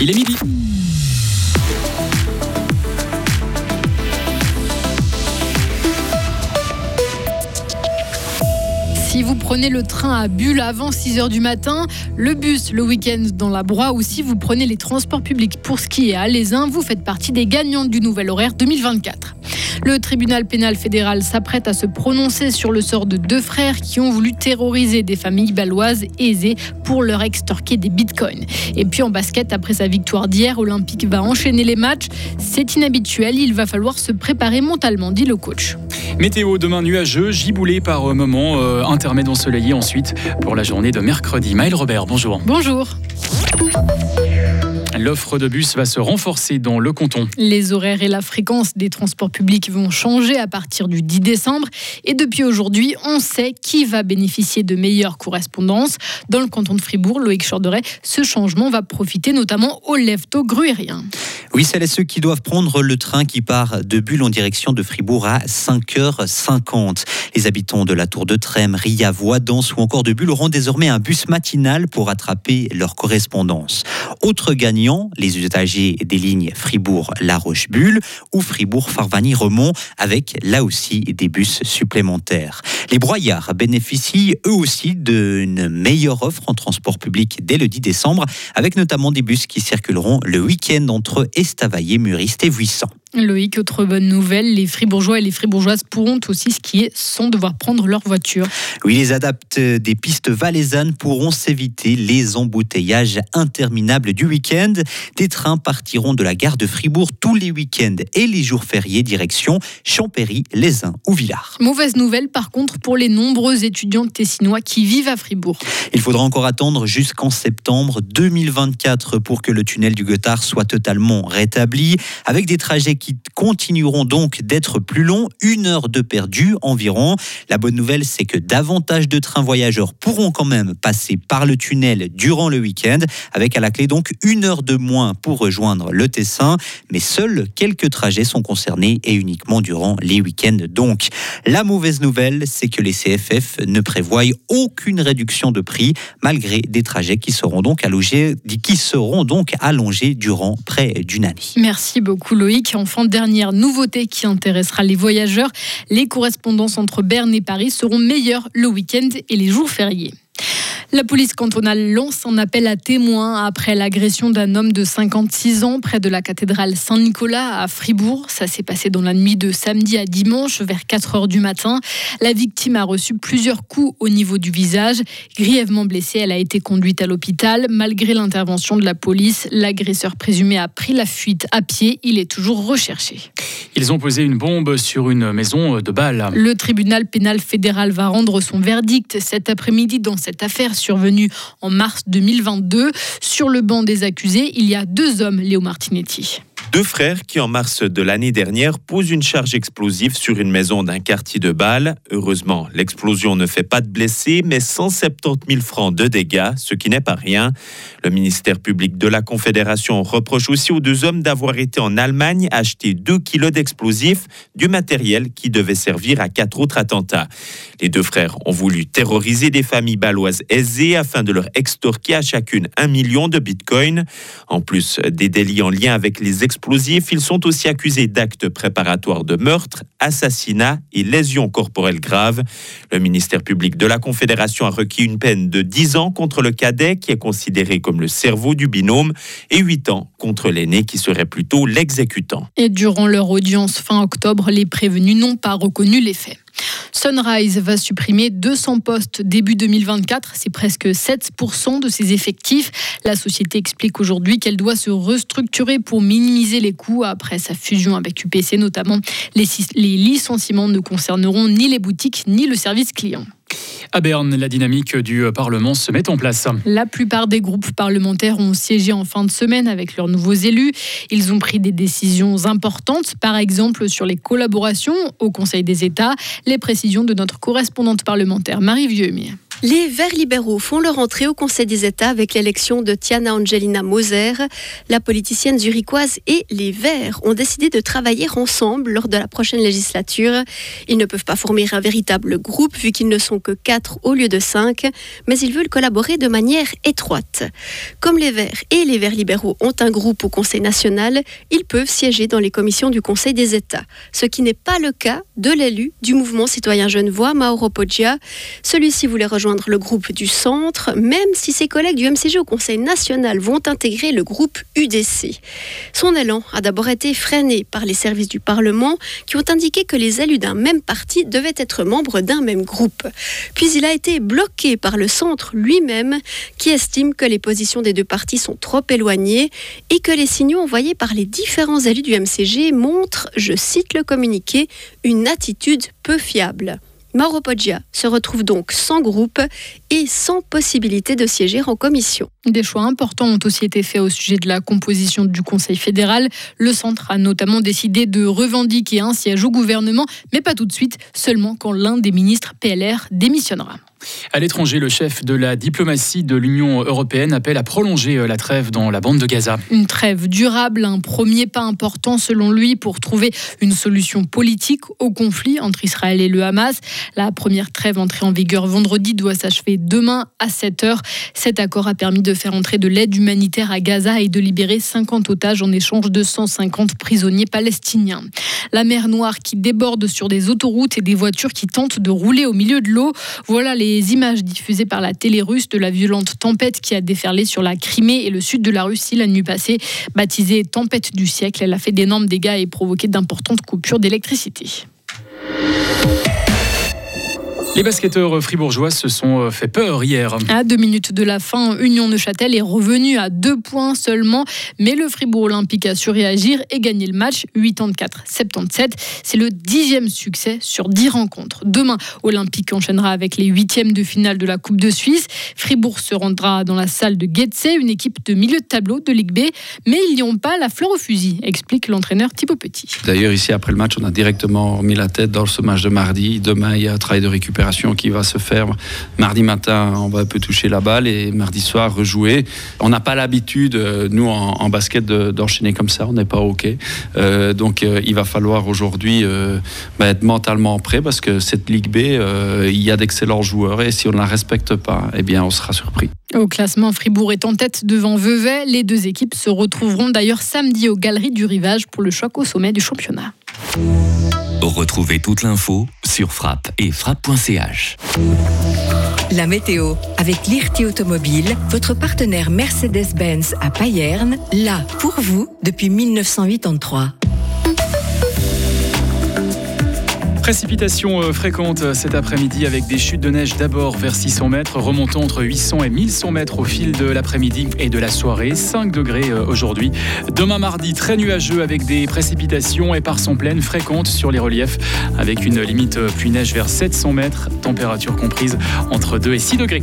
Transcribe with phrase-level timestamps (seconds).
[0.00, 0.36] Il est midi.
[9.18, 13.24] Si vous prenez le train à Bulle avant 6h du matin, le bus le week-end
[13.34, 16.82] dans la Broye ou si vous prenez les transports publics pour skier à Lézin, vous
[16.82, 19.34] faites partie des gagnants du nouvel horaire 2024.
[19.84, 24.00] Le tribunal pénal fédéral s'apprête à se prononcer sur le sort de deux frères qui
[24.00, 28.44] ont voulu terroriser des familles baloises aisées pour leur extorquer des bitcoins.
[28.76, 32.06] Et puis en basket, après sa victoire d'hier, Olympique va enchaîner les matchs.
[32.38, 35.76] C'est inhabituel, il va falloir se préparer mentalement, dit le coach.
[36.18, 40.12] Météo demain nuageux, giboulé par moment, euh, intermède ensoleillé ensuite
[40.42, 41.54] pour la journée de mercredi.
[41.54, 42.42] Maël Robert, bonjour.
[42.44, 42.86] Bonjour.
[44.98, 47.26] L'offre de bus va se renforcer dans le canton.
[47.38, 51.68] Les horaires et la fréquence des transports publics vont changer à partir du 10 décembre.
[52.04, 55.96] Et depuis aujourd'hui, on sait qui va bénéficier de meilleures correspondances.
[56.28, 61.02] Dans le canton de Fribourg, Loïc Chorderet, ce changement va profiter notamment aux leftos gruériens.
[61.58, 64.72] Oui, celles et ceux qui doivent prendre le train qui part de Bulle en direction
[64.72, 67.02] de Fribourg à 5h50.
[67.34, 70.86] Les habitants de la Tour de Trême, Ria, Voidance ou encore de Bulle auront désormais
[70.86, 73.82] un bus matinal pour attraper leur correspondance.
[74.22, 77.98] Autre gagnant, les usagers des lignes Fribourg-La Roche-Bulle
[78.32, 82.62] ou Fribourg-Farvani-Remont avec là aussi des bus supplémentaires.
[82.92, 88.26] Les broyards bénéficient eux aussi d'une meilleure offre en transport public dès le 10 décembre
[88.54, 92.90] avec notamment des bus qui circuleront le week-end entre Estavayer, Muriste et Vuissant.
[93.14, 97.86] Loïc, autre bonne nouvelle, les Fribourgeois et les Fribourgeoises pourront aussi skier sans devoir prendre
[97.86, 98.46] leur voiture.
[98.84, 104.74] Oui, les adaptes des pistes valaisannes pourront s'éviter les embouteillages interminables du week-end.
[105.16, 109.02] Des trains partiront de la gare de Fribourg tous les week-ends et les jours fériés
[109.02, 111.56] direction Champéry, Lézin ou Villars.
[111.60, 115.58] Mauvaise nouvelle par contre pour les nombreux étudiants tessinois qui vivent à Fribourg.
[115.94, 121.22] Il faudra encore attendre jusqu'en septembre 2024 pour que le tunnel du Gothard soit totalement
[121.22, 127.16] rétabli avec des trajets qui continueront donc d'être plus longs, une heure de perdu environ.
[127.48, 131.56] La bonne nouvelle, c'est que davantage de trains voyageurs pourront quand même passer par le
[131.56, 132.98] tunnel durant le week-end,
[133.32, 136.56] avec à la clé donc une heure de moins pour rejoindre le Tessin,
[136.90, 141.08] mais seuls quelques trajets sont concernés et uniquement durant les week-ends donc.
[141.46, 146.82] La mauvaise nouvelle, c'est que les CFF ne prévoient aucune réduction de prix malgré des
[146.82, 151.34] trajets qui seront donc allongés, qui seront donc allongés durant près d'une année.
[151.56, 155.50] Merci beaucoup Loïc enfin, dernière nouveauté qui intéressera les voyageurs,
[155.90, 160.14] les correspondances entre Berne et Paris seront meilleures le week-end et les jours fériés.
[160.90, 165.80] La police cantonale lance un appel à témoins après l'agression d'un homme de 56 ans
[165.80, 168.30] près de la cathédrale Saint-Nicolas à Fribourg.
[168.30, 171.80] Ça s'est passé dans la nuit de samedi à dimanche vers 4 heures du matin.
[172.22, 175.02] La victime a reçu plusieurs coups au niveau du visage.
[175.36, 177.66] Grièvement blessée, elle a été conduite à l'hôpital.
[177.68, 182.00] Malgré l'intervention de la police, l'agresseur présumé a pris la fuite à pied.
[182.02, 183.20] Il est toujours recherché.
[183.76, 186.30] Ils ont posé une bombe sur une maison de Bâle.
[186.32, 191.30] Le tribunal pénal fédéral va rendre son verdict cet après-midi dans cette affaire survenue
[191.60, 192.92] en mars 2022.
[193.20, 196.40] Sur le banc des accusés, il y a deux hommes, Léo Martinetti.
[196.70, 200.82] Deux frères qui, en mars de l'année dernière, posent une charge explosive sur une maison
[200.82, 201.94] d'un quartier de Bâle.
[202.10, 206.90] Heureusement, l'explosion ne fait pas de blessés, mais 170 000 francs de dégâts, ce qui
[206.90, 207.52] n'est pas rien.
[208.04, 212.48] Le ministère public de la Confédération reproche aussi aux deux hommes d'avoir été en Allemagne
[212.52, 217.28] acheter 2 kilos d'explosifs, du matériel qui devait servir à quatre autres attentats.
[217.80, 222.22] Les deux frères ont voulu terroriser des familles baloises aisées afin de leur extorquer à
[222.22, 224.04] chacune un million de bitcoins.
[224.48, 227.12] En plus des délits en lien avec les explosifs.
[227.12, 232.42] Ils sont aussi accusés d'actes préparatoires de meurtre, assassinat et lésions corporelles graves.
[232.90, 236.50] Le ministère public de la Confédération a requis une peine de 10 ans contre le
[236.50, 239.12] cadet qui est considéré comme le cerveau du binôme
[239.50, 242.48] et 8 ans contre l'aîné qui serait plutôt l'exécutant.
[242.56, 246.38] Et durant leur audience fin octobre, les prévenus n'ont pas reconnu les faits.
[246.92, 250.32] Sunrise va supprimer 200 postes début 2024.
[250.34, 252.70] C'est presque 7% de ses effectifs.
[253.04, 257.96] La société explique aujourd'hui qu'elle doit se restructurer pour minimiser les coûts après sa fusion
[257.96, 258.98] avec UPC notamment.
[259.34, 263.24] Les, licenciements ne concerneront ni les boutiques ni le service client.
[263.92, 266.46] À Berne, la dynamique du Parlement se met en place.
[266.64, 270.72] La plupart des groupes parlementaires ont siégé en fin de semaine avec leurs nouveaux élus.
[271.10, 276.14] Ils ont pris des décisions importantes, par exemple sur les collaborations au Conseil des États.
[276.46, 279.12] Les précisions de notre correspondante parlementaire Marie Vieux.
[279.64, 283.82] Les Verts libéraux font leur entrée au Conseil des États avec l'élection de Tiana Angelina
[283.82, 284.34] Moser.
[284.88, 289.58] La politicienne zurichoise et les Verts ont décidé de travailler ensemble lors de la prochaine
[289.58, 290.44] législature.
[290.86, 294.14] Ils ne peuvent pas former un véritable groupe vu qu'ils ne sont que quatre au
[294.14, 294.88] lieu de cinq,
[295.26, 297.42] mais ils veulent collaborer de manière étroite.
[297.98, 301.90] Comme les Verts et les Verts libéraux ont un groupe au Conseil national, ils peuvent
[301.90, 303.82] siéger dans les commissions du Conseil des États,
[304.12, 308.18] ce qui n'est pas le cas de l'élu du mouvement citoyen genevois Mauro Poggia.
[308.62, 312.78] Celui-ci voulait rejoindre le groupe du centre, même si ses collègues du MCG au Conseil
[312.78, 315.40] national vont intégrer le groupe UDC.
[315.92, 318.96] Son élan a d'abord été freiné par les services du Parlement
[319.26, 323.06] qui ont indiqué que les élus d'un même parti devaient être membres d'un même groupe.
[323.54, 326.18] Puis il a été bloqué par le centre lui-même
[326.56, 329.50] qui estime que les positions des deux partis sont trop éloignées
[329.90, 334.02] et que les signaux envoyés par les différents élus du MCG montrent, je cite le
[334.02, 334.68] communiqué,
[335.04, 336.80] une attitude peu fiable.
[337.14, 339.40] Mauro Poggia se retrouve donc sans groupe
[339.90, 342.28] et sans possibilité de siéger en commission.
[342.46, 346.28] Des choix importants ont aussi été faits au sujet de la composition du Conseil fédéral.
[346.58, 350.72] Le centre a notamment décidé de revendiquer un siège au gouvernement, mais pas tout de
[350.72, 353.78] suite, seulement quand l'un des ministres PLR démissionnera.
[354.32, 358.36] À l'étranger, le chef de la diplomatie de l'Union européenne appelle à prolonger euh, la
[358.36, 359.58] trêve dans la bande de Gaza.
[359.70, 365.10] Une trêve durable, un premier pas important selon lui pour trouver une solution politique au
[365.10, 366.80] conflit entre Israël et le Hamas.
[367.16, 370.98] La première trêve entrée en vigueur vendredi doit s'achever demain à 7 h
[371.34, 374.80] Cet accord a permis de faire entrer de l'aide humanitaire à Gaza et de libérer
[374.80, 378.22] 50 otages en échange de 150 prisonniers palestiniens.
[378.72, 382.46] La mer Noire qui déborde sur des autoroutes et des voitures qui tentent de rouler
[382.46, 383.12] au milieu de l'eau.
[383.46, 387.00] Voilà les les images diffusées par la télé russe de la violente tempête qui a
[387.00, 389.78] déferlé sur la Crimée et le sud de la Russie la nuit passée.
[390.14, 394.84] Baptisée tempête du siècle, elle a fait d'énormes dégâts et provoqué d'importantes coupures d'électricité.
[397.78, 400.36] Les basketteurs fribourgeois se sont euh, fait peur hier.
[400.48, 404.44] À deux minutes de la fin, Union Neuchâtel est revenu à deux points seulement,
[404.80, 408.94] mais le Fribourg Olympique a su réagir et gagner le match 84-77.
[409.22, 411.60] C'est le dixième succès sur dix rencontres.
[411.64, 415.28] Demain, Olympique enchaînera avec les huitièmes de finale de la Coupe de Suisse.
[415.54, 419.12] Fribourg se rendra dans la salle de Getse, une équipe de milieu de tableau de
[419.12, 419.52] Ligue B,
[419.86, 422.88] mais ils n'y ont pas la fleur au fusil, explique l'entraîneur Thibaut Petit.
[423.06, 425.90] D'ailleurs, ici, après le match, on a directement mis la tête dans ce match de
[425.90, 426.40] mardi.
[426.40, 428.68] Demain, il y a un travail de récupération qui va se faire
[429.18, 429.94] mardi matin.
[429.96, 432.44] On va un peu toucher la balle et mardi soir rejouer.
[432.80, 436.06] On n'a pas l'habitude, euh, nous en, basket, d'enchaîner comme ça.
[436.06, 436.66] On n'est pas OK.
[437.16, 439.24] Euh, donc euh, il va falloir aujourd'hui
[439.98, 443.90] bah, être mentalement prêt parce que cette Ligue B, il y a d'excellents joueurs et
[443.90, 446.10] si on ne la respecte pas, eh bien on sera surpris.
[446.34, 448.66] Au classement, Fribourg est en tête devant Vevey.
[448.66, 452.44] Les deux équipes se retrouveront d'ailleurs samedi aux Galeries du Rivage pour le choc au
[452.44, 453.32] sommet du championnat.
[454.60, 457.96] Retrouvez toute l'info sur frappe et frappe.ch.
[459.30, 467.12] La météo avec l'IRT Automobile, votre partenaire Mercedes-Benz à Payerne, là pour vous depuis 1983.
[470.48, 474.78] Précipitations euh, fréquentes euh, cet après-midi avec des chutes de neige d'abord vers 600 mètres,
[474.78, 478.54] remontant entre 800 et 1100 mètres au fil de l'après-midi et de la soirée.
[478.54, 479.92] 5 degrés euh, aujourd'hui.
[480.34, 484.78] Demain mardi, très nuageux avec des précipitations et par son pleine fréquentes sur les reliefs
[485.18, 488.56] avec une limite pluie-neige vers 700 mètres, température comprise
[488.90, 489.82] entre 2 et 6 degrés.